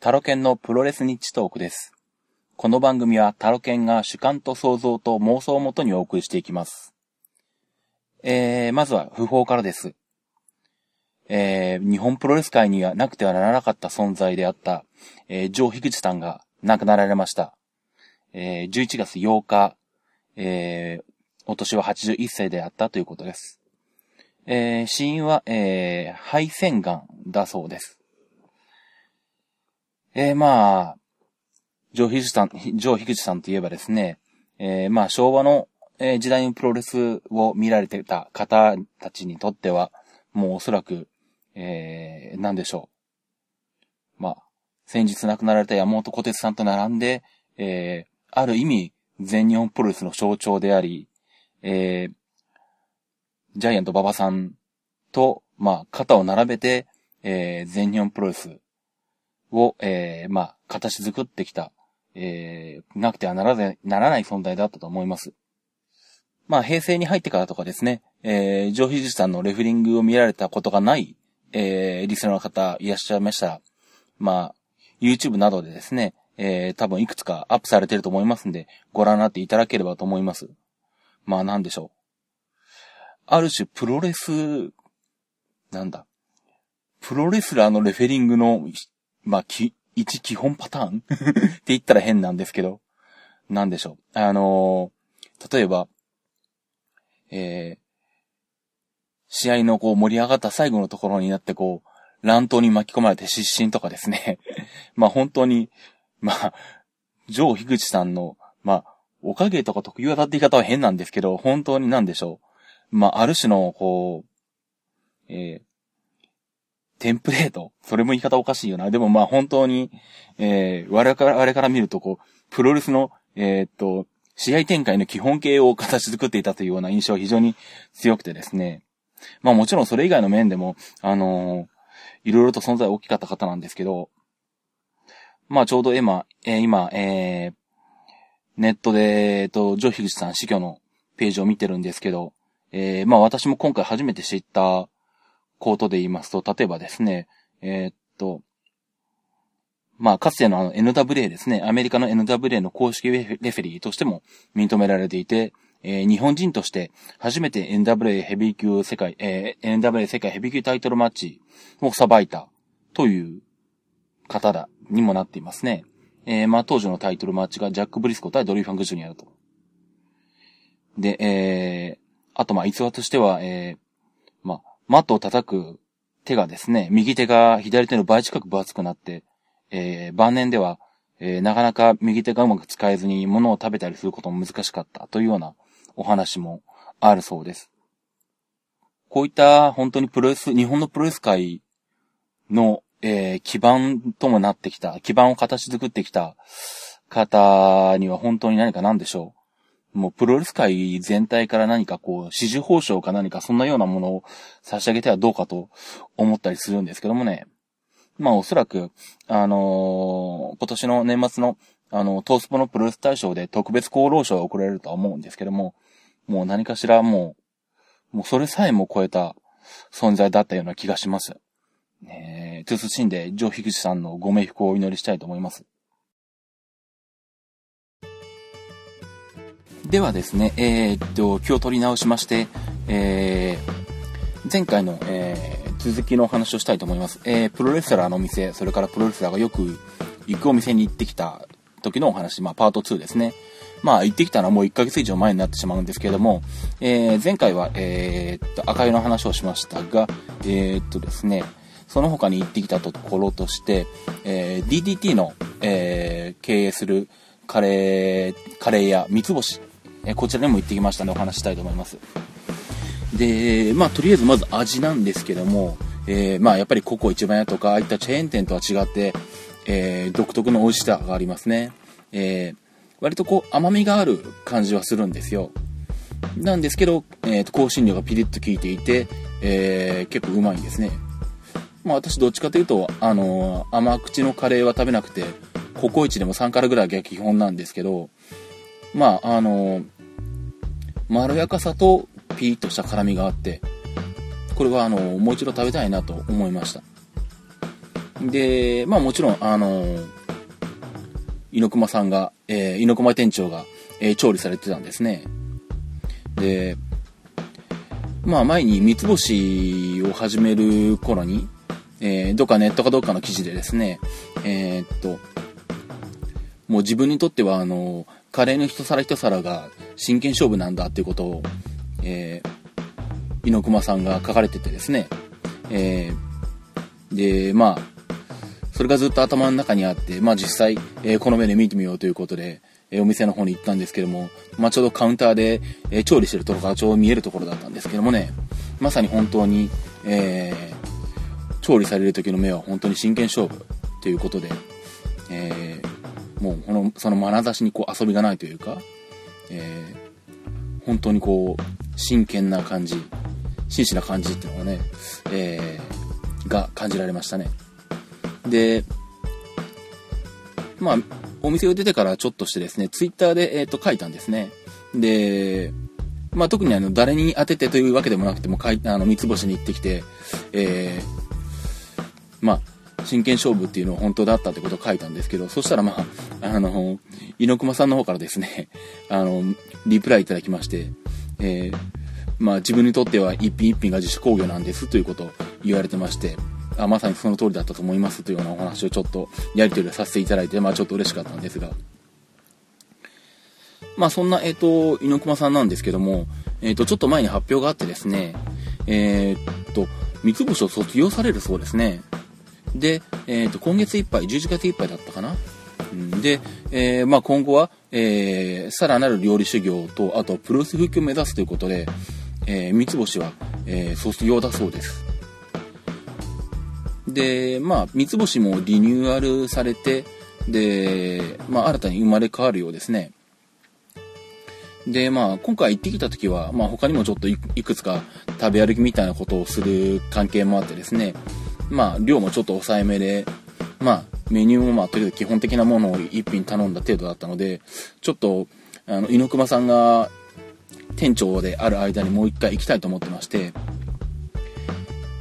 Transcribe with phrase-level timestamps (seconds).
[0.00, 1.92] タロケンのプロレスニッチトークです。
[2.54, 6.94] この番組はタロケンが主観と想像と妄想をもとにお送りしていきます。
[8.22, 9.96] えー、まずは不法からです。
[11.28, 14.84] えー、日本プロレス界にはなくてはならなかった存在であった、
[15.26, 17.56] えー、ジョー・ヒグチさんが亡くなられました。
[18.32, 19.76] えー、11月8日、
[20.36, 21.12] えー、
[21.44, 23.58] お年は81歳であったということです。
[24.46, 27.97] えー、死因は、えー、肺腺癌だそうです。
[30.14, 30.96] えー、まあ、
[31.92, 34.18] ジョー・ヒグチさん、ジョー・ヒグチさんといえばですね、
[34.58, 35.68] えー、まあ、昭和の、
[36.20, 39.90] 時代のプロレスを見られてた方たちにとっては、
[40.32, 41.08] もうおそらく、
[41.56, 42.88] えー、なんでしょ
[44.18, 44.22] う。
[44.22, 44.36] まあ、
[44.86, 47.24] 先日亡くなられた山本小鉄さんと並んで、
[47.56, 51.08] えー、ある意味、全日本プロレスの象徴であり、
[51.62, 52.12] えー、
[53.56, 54.52] ジャイアント馬場さん
[55.10, 56.86] と、まあ、肩を並べて、
[57.24, 58.60] えー、全日本プロレス
[59.50, 61.72] を、えー、まあ、形作ってきた、
[62.14, 65.32] えー、なくてはならならない存在だったと思います。
[66.46, 71.14] まあ、平成に入ってからとかですね、えー、ジョー・ヒジさんのレフリングを見られたことがない、
[71.52, 73.60] えー、リスナーの方いらっしゃいましたら、
[74.18, 74.54] まあ、
[75.00, 80.48] YouTube などでですね、えー、多分いくつかアップされてると思いますんで、ご覧になっていただければと思います。
[81.26, 81.98] まあ、なんでしょう。
[83.26, 84.70] ある種、プロレス、
[85.70, 86.06] なんだ。
[87.00, 88.66] プロレスラーのレフェリングの、
[89.22, 91.02] まあ、き、一基本パターン？
[91.08, 91.10] っ
[91.58, 92.80] て言ったら変なんですけど、
[93.48, 94.18] なんでしょう？
[94.18, 94.98] あのー
[95.52, 95.86] 例えば、
[97.30, 97.78] えー、
[99.28, 104.38] 試合のこう盛り上がった最後のところになってこう、乱闘に巻き込まれて失神とかですね。
[104.96, 105.70] まあ本当に、
[106.20, 106.52] まあ、
[107.28, 112.40] ジョー・樋口さんの、まあ、おかげとか特有だって言い方は変なんですけど、本当になんでしょ
[112.90, 112.96] う？
[112.96, 115.67] まあ、ある種の、こう、えー、
[116.98, 117.72] テンプレート？
[117.82, 118.90] それも言い方おかしいよな。
[118.90, 119.90] でもまあ本当に、
[120.38, 127.54] えー、我々から我から見るとこう、プロレスの、えーっと、試合展開の基本形を形作っていたというような印象が非常に
[127.92, 128.82] 強くてですね。
[129.42, 131.66] まあもちろんそれ以外の面でも、あのー
[132.24, 134.10] いろいろと存在大きかった方なんですけど、
[135.48, 137.54] まあちょうど今、えー今、えー
[138.56, 140.78] ネットで、えっと、ジョ・ヒグチさん死去の
[141.16, 142.32] ページを見てるんですけど、
[142.72, 144.88] えーまあ私も今回初めて知った
[145.58, 147.26] ことで言いますと、例えばですね、
[147.60, 148.42] えーっと、
[149.98, 154.22] まあ、かつてのあの NWA ですね、アメリカの NWA の公式レフェリーとしても
[154.54, 155.52] 認められていて、
[155.82, 161.40] えー日本人として初めて NWA ヘビー級世界、えー NWA 世界ヘビー級タイトルマッチ
[161.80, 162.48] をさばいた
[162.94, 163.42] という
[164.28, 165.84] 方だ、にもなっていますね。
[166.26, 169.26] えーまあ、当時のタイトルマッチがジャック・ブリスコ対ドリー・ファンク・ジュニアだと。
[170.98, 171.98] で、えー、
[172.34, 173.78] あとまあ、逸話としては、えー、
[174.88, 175.80] マットを叩く
[176.24, 179.22] 手がですね、右手が左手の倍近く分厚くなって、
[179.70, 180.78] えー晩年では、
[181.20, 185.54] えーなかなか右手がうまく使えずに物を食べたりすることも難しかったというような
[185.94, 186.62] お話も
[187.00, 187.70] あるそうです。
[189.10, 191.62] こういった本当にプロレス、日本のプロレス界
[192.50, 196.34] の、えー基盤ともなってきた、基盤を形作ってきた
[197.10, 199.37] 方には本当に何か何でしょう？
[199.98, 204.24] もうプロレス界全体から何かこう、支持報奨か何かそんなようなものを
[204.62, 205.68] 差し上げてはどうかと
[206.16, 207.46] 思ったりするんですけどもね。
[208.16, 208.90] まあおそらく、
[209.26, 211.58] あのー今年の年末の、
[211.90, 215.74] あの、トースポのプロレス大賞で特別功労賞が贈られるとは思うんですけども、
[216.28, 217.34] もう何かしらも
[218.12, 219.34] う、もうそれさえも超えた
[219.92, 221.36] 存在だったような気がします。
[222.06, 225.64] えー、トゥースシンでジョー・ヒグチさんのご冥福をお祈りしたいと思います。
[229.90, 232.46] ではですね、えーっと、気を取り直しまして、
[232.88, 237.20] えー、前回の、えー続きのお話をしたいと思います。
[237.24, 239.78] えープロレスラーのお店、それからプロレスラーがよく
[240.26, 241.46] 行くお店に行ってきた
[241.82, 243.32] 時のお話、まあ、パート2ですね。
[243.84, 246.42] まあ、行ってきたのはもう1ヶ月以上前になってしまうんですけれども、
[246.80, 250.08] えー前回は、えーっと、赤湯の話をしましたが、
[250.42, 251.44] えーっとですね、
[251.86, 253.86] その他に行ってきたところとして、
[254.24, 257.08] えー DDT の、えー経営する
[257.46, 259.60] カレー、カレー屋三つ星、
[260.08, 261.98] えこちらにも行ってきましたのでお話したいと思います。
[263.14, 265.76] で、まあ、とりあえずまず味なんですけども、
[266.06, 269.12] えーまあ、やっぱりココ一番屋とか、ああいったチェーン店とは違って、
[269.66, 271.72] えー独特の美味しさがありますね。
[272.12, 272.56] えー
[273.00, 275.52] 割とこう、甘みがある感じはするんですよ。
[276.36, 279.06] なんですけど、えーと、香辛料がピリッと効いていて、
[279.40, 280.90] え結構うまいんですね。
[281.84, 285.24] まあ、私どっちかというと、あの甘口のカレーは食べなくて、
[285.74, 288.10] ココイチでも3からぐらいが基本なんですけど、
[288.94, 289.84] まあ、あのー
[291.08, 293.60] まろやかさとピリッとした辛みがあって、
[294.54, 296.82] これはあの、もう一度食べたいなと思いました。
[298.20, 299.84] で、まあもちろん、あの、
[301.52, 303.64] 猪熊さんが、えー、猪熊店長が、
[304.00, 305.24] えー、調理されてたんですね。
[306.34, 306.76] で、
[308.24, 311.48] まあ前に三つ星を始める頃に、
[312.00, 313.98] えー、どっかネットかどっかの記事でですね、
[314.44, 315.18] えー、っと、
[316.68, 321.42] もう自分にとってはあの、カレーの一皿一皿が真剣勝負なんだっていうことを、
[322.02, 325.08] えー、猪熊さんが書かれててですね、
[325.70, 327.98] えー、で、まあ、
[328.72, 335.60] それがずっと頭の中にあって、まあ実際、えー、この目で見てみようということで、えー、お店の方に行ったんですけども、まあちょうどカウンターで、
[335.90, 338.30] えー、調理してるところがちょうど見えるところだったんですけどもね、
[338.78, 339.68] まさに本当に、
[340.04, 343.64] えー、調理される時の目は本当に真剣勝負
[344.00, 344.48] ということで、
[345.30, 345.97] えー、
[346.40, 348.78] もうこの、その眼差しにこう遊びがないというか、
[349.50, 352.94] えー、本当にこう、真剣な感じ、
[353.68, 354.80] 真摯な感じっていうのがね、
[355.32, 357.48] えー、が感じられましたね。
[358.46, 358.84] で、
[360.78, 360.96] まあ、
[361.42, 364.50] お店を出てからちょっとしてですね、ツイッターで、えっ、ー、と、書いたんですね。
[364.94, 365.72] で、
[366.32, 370.04] まあ、特にあの、誰に当ててというわけでもなくても、かいあの、三つ星に行ってきて、
[370.52, 371.04] えー、
[372.40, 372.60] まあ、
[373.04, 375.96] 真剣勝負っていうのは本当だったってことを書いたんですけど、そしたらま
[376.42, 376.98] あ、あの、
[377.38, 378.68] 猪熊さんの方からですね、
[379.08, 379.42] あの、
[379.86, 380.90] リプライいただきまして、
[381.38, 381.76] えー、
[382.38, 385.30] まあ自分にとっては一品一品が自主工業なんですということを
[385.64, 386.36] 言われてまして、
[386.76, 391.70] あまさにその通りだったと思いますというようなお話をちょっとやり取りさせていただいて、まあちょっと嬉しかったんですが。
[393.96, 396.26] まあそんな、えっ、ー、と、猪熊さんなんですけども、
[396.62, 398.34] えっ、ー、と、ちょっと前に発表があってですね、
[398.86, 399.88] えっ、と、
[400.22, 402.00] 三つ星を卒業されるそうですね。
[402.78, 405.34] で、えっ、と、今月いっぱい、11月いっぱいだったかな。
[406.20, 406.40] で、
[406.70, 411.86] えー、まあ、今後は、えー、さらなる料理修行と、あと、プロレス復帰を目指すということで、
[412.46, 413.32] えー、三つ星は、
[413.66, 415.04] えー、卒業だそうです。
[417.06, 420.04] で、まあ、三つ星もリニューアルされて、
[420.46, 423.12] で、まあ、新たに生まれ変わるようですね。
[424.86, 428.02] で、まあ、今回行ってきた時は、まあ、他にもちょっといくつか
[428.40, 431.14] 食べ歩きみたいなことをする関係もあってですね、
[431.70, 433.24] まあ、量もちょっと抑えめで、
[433.80, 437.60] まあ、メニューもまあ、とりあえず基本的なものを一品頼んだ程度だったので、
[438.00, 438.46] ちょっと、
[438.86, 440.10] あの、猪熊さんが
[440.96, 443.52] 店長である間にもう一回行きたいと思ってまして、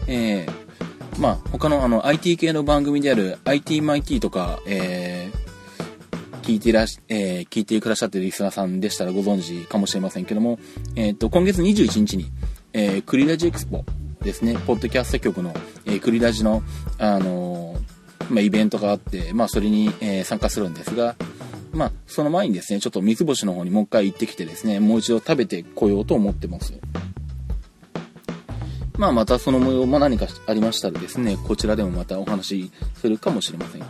[0.07, 10.59] えー、まあ、他のあの IT 系の番組である IT マイティとか、えー、聞いてらし、えー、聞いてくださってるリスナーさんでしたらご存知かもしれませんけども、
[10.95, 12.31] えっ、ー、と、今月21日に、
[12.73, 13.83] えー、クリラジエクスポ
[14.27, 15.53] ですね、ポッドキャスト局の、
[15.85, 16.61] えー、クリラジの、
[16.97, 21.15] あのー、まあ、イベントがあって、まあ、それに、えー、参加するんですが、
[21.71, 26.73] まあ、その前にですね、ちょっと三つ星の方にもう一回行ってきてですね、もう一度食べてこようと思ってます。
[28.97, 33.83] まあ、またその模様も何かありましたらですね、こちらでもまたお話しするかもしれません。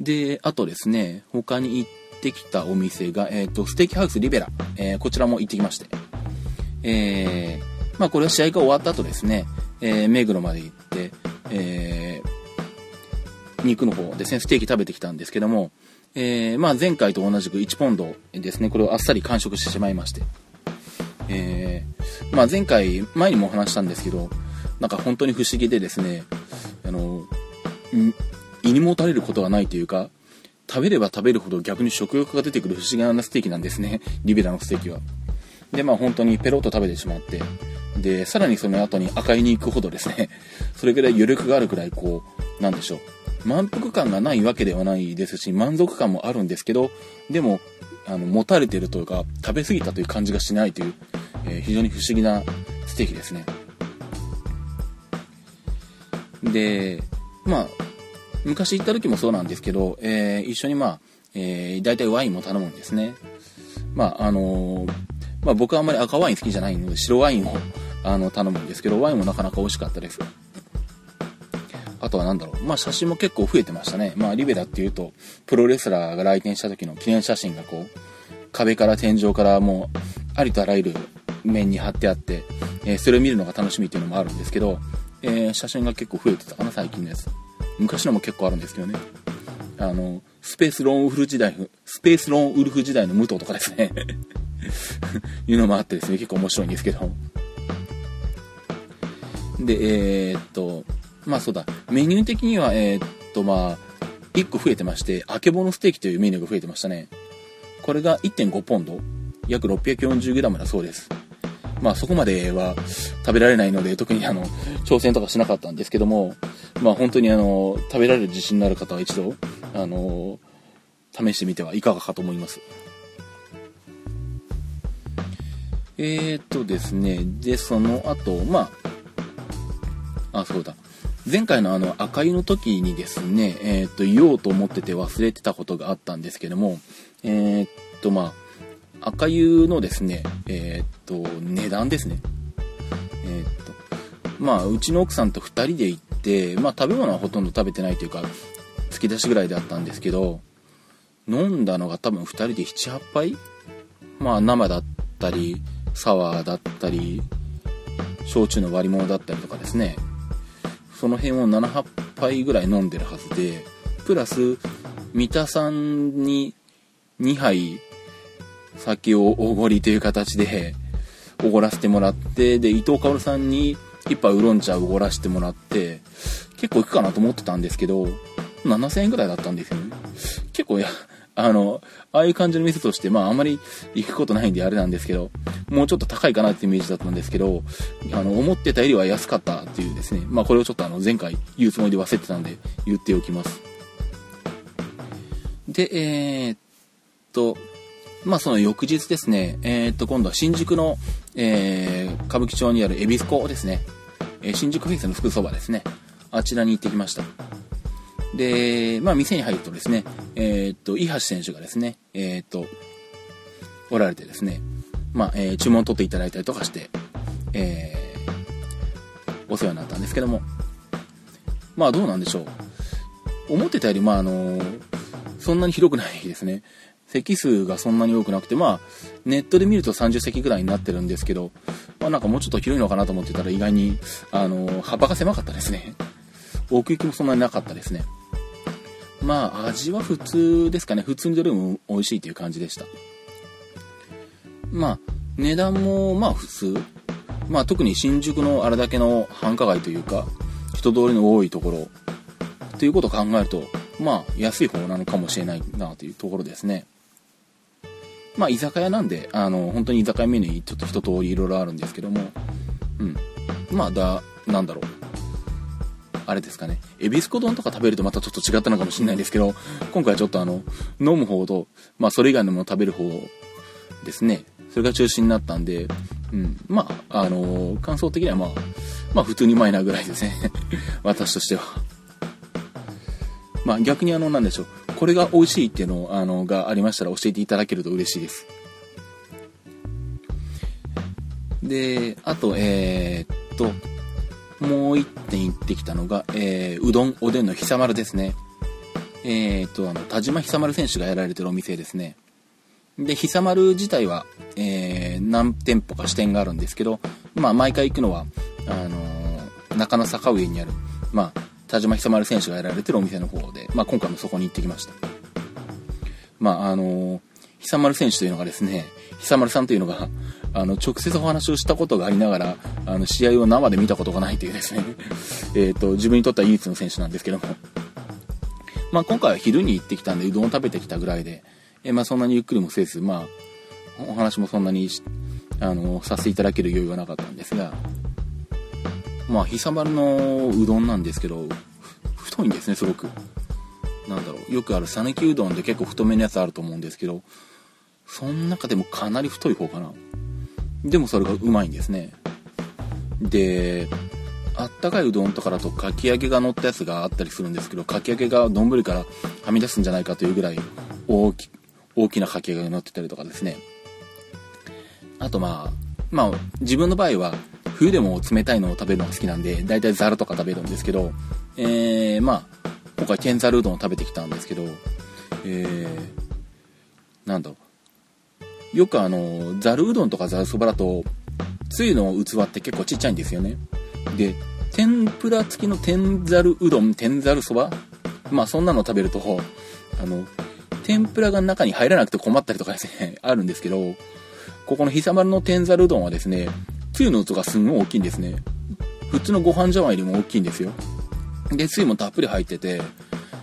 [0.00, 1.90] で、あとですね、他に行っ
[2.20, 5.86] てきたお店が、えっ、ー、と、ステーキハウスリベラ、えー、こちらも行ってきまして、
[6.84, 9.46] えー、まあ、これは試合が終わった後ですね、
[9.80, 11.10] えー、目黒まで行って、
[11.50, 15.72] えー、肉の方ですね、ステーキ食べてきたんですけども、
[16.14, 20.22] えー、まあ、前回と同じく1ポンドですね、これをあっさり完食してしまいまして、
[21.28, 24.30] えー、まあ、前回、前にもお話したんですけど、
[24.78, 26.24] なんか本当に不思議でですね、
[26.84, 27.24] あの、
[28.62, 30.10] 胃にもたれることはないというか、
[30.68, 34.00] 食べれば食べるほど逆に食欲が出てくる不思議なステーキなんですね。
[34.24, 34.98] リベラのステーキは。
[35.74, 37.42] で、まあ本当にペロッと食べてしまって、
[37.96, 40.28] で、さらにその後に赤いに行くほどですね、
[40.76, 42.22] それぐらい余力があるくらいこ
[42.60, 42.98] う、なんでしょう。
[43.44, 46.90] 満腹感がないわけではないですし、満足感もあるんですけど、
[47.30, 47.60] でも、
[48.06, 50.94] あの、持たれてるというか、食べ過ぎたという感じがしないという、
[51.46, 52.42] えー、非常に不思議な
[52.86, 53.44] ステーキですね。
[56.42, 57.02] で、
[57.44, 57.68] まあ、
[58.44, 61.00] 昔行った時もそうなんですけど、えー、一緒にまあ、
[61.34, 63.14] えー、大体ワインも頼むんですね。
[63.94, 64.92] まあ、あのー、
[65.44, 67.56] まあ僕はあんまり赤ワイン好きじゃないので、白ワインを、
[68.02, 70.18] あの、頼むんですけど、ワインもなかなか美味しかったです。
[72.00, 72.62] あとは何だろう。
[72.64, 74.12] まあ写真も結構増えてましたね。
[74.16, 75.12] まあリベラっていうと、
[75.46, 77.98] プロレスラーが来店した時の記念写真がこう、
[78.52, 79.98] 壁から天井からもう、
[80.36, 80.94] ありとあらゆる
[81.44, 82.42] 面に貼ってあって、
[82.84, 84.78] えー、それを見るのが楽しみっていうのもあるんですけど、
[85.22, 87.28] えー、写真が結構増えてたかな、最近のやつ。
[87.78, 88.98] 昔のも結構あるんですけどね。
[89.78, 93.90] あの、スペースローンウルフ時代、スペースローンウルフ時代の武藤とかですね
[95.48, 97.10] いうのもあってですね、結構面白いんですけど。
[99.58, 100.84] で、えー、っと、
[101.24, 103.78] まあそうだ、メニュー的には、えー、っとまあ、
[104.34, 107.08] 1個増えてまして、あけぼのステーキというメニューが増えてましたね。
[107.80, 109.00] これが1.5ポンド、
[109.48, 111.08] 約 640g だそうです。
[111.80, 112.74] まあそこまでは
[113.24, 114.44] 食べられないので、特にあの、
[114.84, 116.34] 挑戦とかしなかったんですけども、
[116.82, 119.34] まあ本当にあの、食べられる自信のある方は一度、
[119.74, 120.38] あの、
[121.12, 122.60] 試してみてはいかがかと思います。
[125.96, 128.70] えー、っとですね、で、その後、ま
[130.32, 130.74] あ、あ、そうだ。
[131.30, 136.80] 前回のあの赤湯の時にですね、えー、っと、言おうと思ってて忘れてたことがあったんですけども、
[137.22, 137.68] えー、っ
[138.02, 138.34] と、ま
[139.00, 142.18] あ、赤湯のですね、えっと、値段ですね。
[143.26, 143.72] えっと、
[144.38, 148.22] まあ、うちの奥さんと2人で行って、まあ、食べ物はほとんど食べてないというか、
[148.94, 150.40] 突き出しぐらいであったんですけど、
[151.26, 153.36] 飲んだのが多分2人で7、8杯？
[154.20, 154.84] まあ、生だっ
[155.18, 155.60] たり、
[155.94, 157.20] サワーだったり、
[158.24, 159.96] 焼酎の割り物だったりとかですね、
[160.94, 161.84] その辺を7、8
[162.20, 163.64] 杯ぐらい飲んでるはずで、
[164.06, 164.58] プラス、
[165.12, 166.54] 三田さんに
[167.20, 167.80] 2杯
[168.76, 170.74] 酒をおごりという形で
[171.42, 176.00] おごらせてもらって、で、伊藤薫さんに1杯ウーロン茶をおごらせてもらって、
[176.58, 178.06] 結構行くかなと思ってたんですけど、
[178.64, 179.94] 7000円ぐらいだったんですよね。
[180.52, 180.88] 結構や、
[181.36, 183.58] あの、ああいう感じの店として、まああんまり
[183.94, 185.30] 行くことないんであれなんですけど、
[185.68, 187.62] もうちょっと高いかなってイメージだったんですけど、
[188.12, 192.56] あの、思ってたよりは安かったっていうですね、まあこれをちょっとあの、前回言うつもりで忘れてたんで、
[192.86, 193.60] 言っておきます。
[195.68, 196.58] で、えー、っ
[197.32, 197.56] と、
[198.24, 200.96] まあその翌日ですね、えー、っと、今度は新宿の、
[201.34, 203.80] えー、歌舞伎町にある恵比寿港ですね、
[204.40, 205.82] え新宿フェイスの福そばですね、
[206.30, 207.24] あちらに行ってきました。
[208.36, 212.66] で、まあ、店に入るとですね、えー、っと、伊橋選手がですね、えー、っと、
[213.90, 214.60] おられてですね、
[215.12, 216.90] まあ、えー、注文を取っていただいたりとかして、
[217.52, 220.42] えー、お世話になったんですけども、
[221.76, 222.46] まあ、どうなんでしょう。
[223.48, 224.58] 思ってたより、まあ、あの
[225.38, 226.62] そんなに広くないですね。
[227.06, 228.80] 席数がそんなに多くなくて、まあ、
[229.24, 231.52] ネットで見ると30席ぐらいになってるんですけど、
[232.00, 233.98] まあ、なんかもうちょっと広いのかなと思ってたら意外に、
[234.32, 235.94] あの幅が狭かったですね。
[236.70, 238.04] 奥行きもそんなになかったですね。
[239.22, 241.02] まあ、味は普通ですかね。
[241.02, 242.84] 普通にどれも美味しいという感じでした。
[244.70, 244.98] まあ、
[245.36, 246.76] 値段もまあ普通。
[247.48, 250.26] まあ特に新宿のあれだけの繁華街というか、
[250.74, 251.88] 人通りの多いところ、
[252.78, 253.62] ということを考えると、
[254.00, 256.86] まあ安い方なのかもしれないなというところですね。
[258.36, 262.20] まあ居酒屋なんで、あの、本当に居酒屋メニューちょっと一通りいろいろあるんですけども、
[262.98, 263.16] うん。
[263.70, 264.84] まあだ、なんだろう。
[266.26, 269.54] あれですかね、エビスコ丼とか食べるとまたちょっと違ったのかもしれないですけど、
[269.92, 270.62] 今回はちょっとあの、
[271.00, 271.66] 飲む方と、
[271.98, 273.04] まあそれ以外のもの食べる方
[274.04, 275.86] ですね、それが中心になったんで、
[276.32, 278.48] うん、まあ、あのー、感想的にはまあ、
[279.14, 280.34] まあ普通にうまいなぐらいですね。
[281.04, 281.62] 私としては。
[283.64, 284.66] まあ逆にあの、なんでしょう、
[284.96, 288.46] これが美味しいっていうのあの、がありましたら教えていただけると嬉しいです。
[291.62, 293.93] で、あと、えー、っと、
[294.64, 298.34] もう一点行ってきたのが、えー、うどん、おでんのひさまるですね。
[299.24, 302.16] えー、と、あの、田島久丸選手がやられてるお店ですね。
[302.98, 307.00] で、久丸自体は、えー、何店舗か支店があるんですけど、
[307.34, 308.26] まあ、毎回行くのは、
[308.68, 310.72] あのー、中野坂上にある、
[311.12, 314.92] まあ、田島久丸選手がやられてるお店の方で、まあ、今回もそこに行ってきました。
[316.38, 317.20] まあ、あのー、
[317.60, 318.84] 久丸選手というのがですね、
[319.18, 320.08] 久丸さんというのが、
[320.54, 322.56] あの、直接お話をしたことがありながら、
[322.86, 324.84] あの、試合を生で見たことがないというですね、
[325.54, 327.44] えっと、自分にとっては唯一の選手なんですけども。
[328.92, 331.42] まあ、今回は昼に行ってきたんで、うどんを食べてきたぐらいで、
[331.82, 333.26] えまあ、そんなにゆっくりもせず、ま
[333.98, 334.88] あ、お話もそんなに、
[335.58, 337.72] あの、させていただける余裕はなかったんですが、
[339.28, 341.48] まあ、ひさまるのうどんなんですけど、
[342.14, 343.08] 太いんですね、すごく。
[344.08, 347.22] なんだろう、よくある讃岐うどんで結構太めのやつあると思うんですけど、
[348.06, 349.92] その中でもかなり太い方かな。
[350.84, 352.12] でもそれがうまいんですね。
[353.20, 353.88] で、
[354.56, 359.04] あったかいうどんとかだとかき揚げが乗ったやつがあったりするんですけど、かき揚げが丼から
[359.42, 360.58] はみ出すんじゃないかというぐらい
[361.08, 361.50] 大き
[361.96, 363.56] 大きなかき揚げが乗ってたりとかですね。
[365.18, 365.72] あとまあ、
[366.10, 367.34] まあ自分の場合は
[367.76, 371.12] 冬でも冷たいのを食べるのが好きなんで、だいたいザルとか食べるんですけど、
[371.56, 372.42] えー、まあ、
[372.96, 374.62] 今回天ざるうどんを食べてきたんですけど、
[375.44, 377.63] えー、なんだろう、
[378.74, 381.04] よくあの、ざるうどんとかざるそばだと、
[381.70, 383.56] つゆの器って結構ちっちゃいんですよね。
[384.16, 384.34] で、
[384.72, 387.70] 天ぷら付きの天ざるうどん、天ざるそば？
[388.30, 389.20] まあそんなの食べると、
[390.02, 390.24] あの、
[390.82, 393.94] 天ぷらが中に入らなくて困ったりとかですね、 あるんですけど、
[394.66, 396.48] ここのひさまるの天ざるうどんはですね、
[396.92, 398.36] つゆの器がすんごい大きいんですね。
[399.10, 400.72] 普通のご飯茶碗よりも大きいんですよ。
[401.50, 402.82] で、つゆもたっぷり入ってて、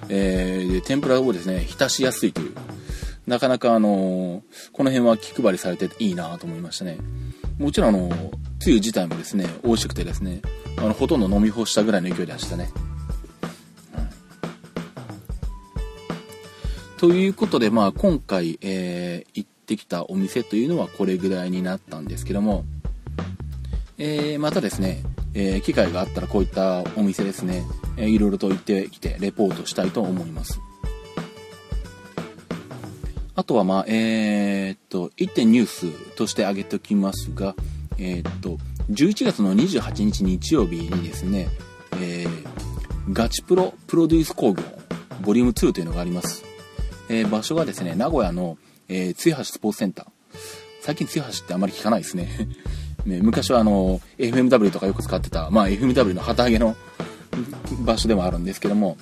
[0.10, 2.52] えー、天ぷらをですね、浸しやすいという。
[3.28, 6.98] なかなかあの、この辺は気配りされていいなと思いましたね。
[7.60, 8.10] もちろんあの、
[8.60, 10.42] つゆ自体もですね、美味しくてですね、
[10.78, 12.72] あの、ほとんど飲み干したぐらいの勢いでしたね。
[16.98, 22.64] ということで、まあ、今回、えー、行ってきたお店というのはこれぐらいになったんですけども、
[23.98, 25.02] えー、またですね、
[25.34, 27.64] えー、機会があったらこういったお店ですね、
[27.98, 30.60] えー、いろいろと行ってきてレポートしたいと思います。
[33.42, 37.56] あとは、まあ、えー、っと、1点ニュースとして挙げておきますが、
[37.98, 38.60] えー、っと、
[38.92, 41.48] 11月の28日日曜日にですね、
[42.00, 42.48] えー、
[43.12, 44.62] ガチプロプロデュース工業
[45.22, 46.44] ボリューム2というのがあります。
[47.10, 50.06] えー、場所がですね、名古屋の、えー、津橋スポーツセンター。
[50.82, 52.30] 最近津橋ってあまり聞かないですね。
[53.08, 56.76] ね昔はあの、FMW とかよく使ってた、まあ FMW の旗揚げの
[57.84, 58.98] 場所でもあるんですけども、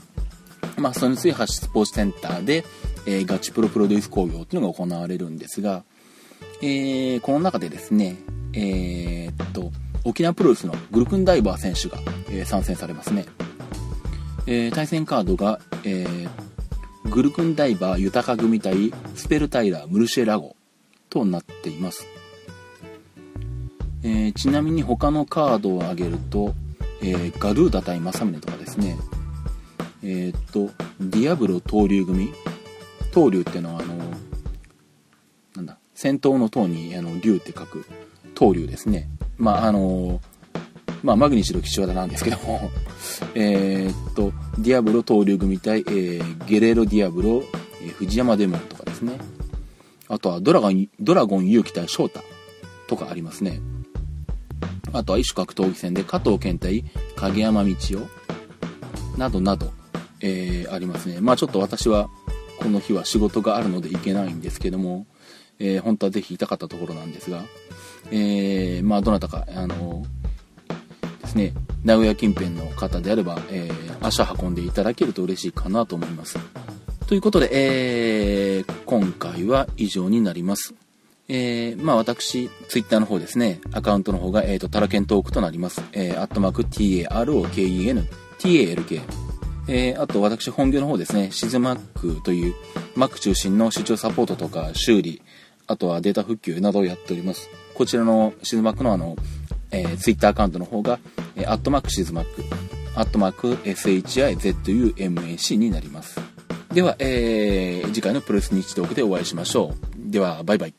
[0.77, 2.65] まあその津橋スポーツセンターで、
[3.05, 5.83] えー、ガチプロプロデュース工業っていうのが行われるんですが、
[6.61, 8.17] えー、この中でですね、
[8.53, 9.71] えー、っと、
[10.03, 13.25] 沖縄プロレスのグルクンダイバー選手が、えー、参戦されますね。
[14.47, 16.29] えー、対戦カードが、えー、
[17.09, 20.55] グルクンダイバー豊か組対スペルタイラームルシェラゴ
[21.09, 22.07] となっています。
[24.03, 26.55] えー、ちなみに他のカードを挙げると、
[27.01, 28.97] えー、ガルーダ対正宗とかですね、
[30.03, 32.33] えー、っと、ディアブロ闘竜組？
[33.11, 33.95] 闘竜ってのはあの、
[35.55, 37.85] なんだ、戦闘の闘にあの竜って書く
[38.35, 39.09] 闘竜ですね。
[39.37, 40.21] まあ、あの
[41.03, 42.69] まあ、マグニチュード岸和田なんですけども
[43.33, 47.43] えっと、ディアブロ闘竜組対、えー、ゲレーロディアブロ、
[47.81, 49.17] えー、藤山デモンとかですね。
[50.09, 52.21] あとはドラゴン、ドラゴン勇気対翔太
[52.87, 53.61] とかありますね。
[54.91, 56.83] あとは異種格闘技戦で加藤健対
[57.15, 59.71] 影山道夫などなど、
[60.21, 61.19] えー、ありますね。
[61.21, 62.09] まあちょっと私は
[62.59, 65.05] この日は仕事があるので行けないんですけども、
[65.59, 67.43] えー、本当はぜひ行きたかったところなんですが、
[68.11, 70.05] えー、まあどなたか、あの
[71.21, 76.37] ですね、名古屋近辺の方であれば、えー、足運んでいただけると嬉しいかなと思います。
[77.07, 80.73] ということで、えー、今回は以上になります。
[81.27, 85.81] えー、まあ私、ツイッターの方ですね、アカウントの方が、えっ、ー、と、タラケントークとなります。
[85.91, 88.07] えー、アットマーク TAROKEN、
[88.39, 89.28] TALK。
[89.71, 92.55] えー、あと私本業の方ですね、シズマックという
[92.95, 95.21] Mac 中心の視聴サポートとか修理、
[95.67, 97.49] あとはデータ復旧などをやっております。
[97.75, 99.15] こちらのシズマックのあの、
[99.71, 100.99] えー、ツイッターアカウントの方が、
[101.35, 102.43] えー、アットマークシズマック、
[102.95, 106.19] アットマーク SHIZUMAC になります。
[106.73, 109.75] では、えー、次回のプロレス日トークでお会いしましょ
[110.07, 110.11] う。
[110.11, 110.78] では、バイバイ。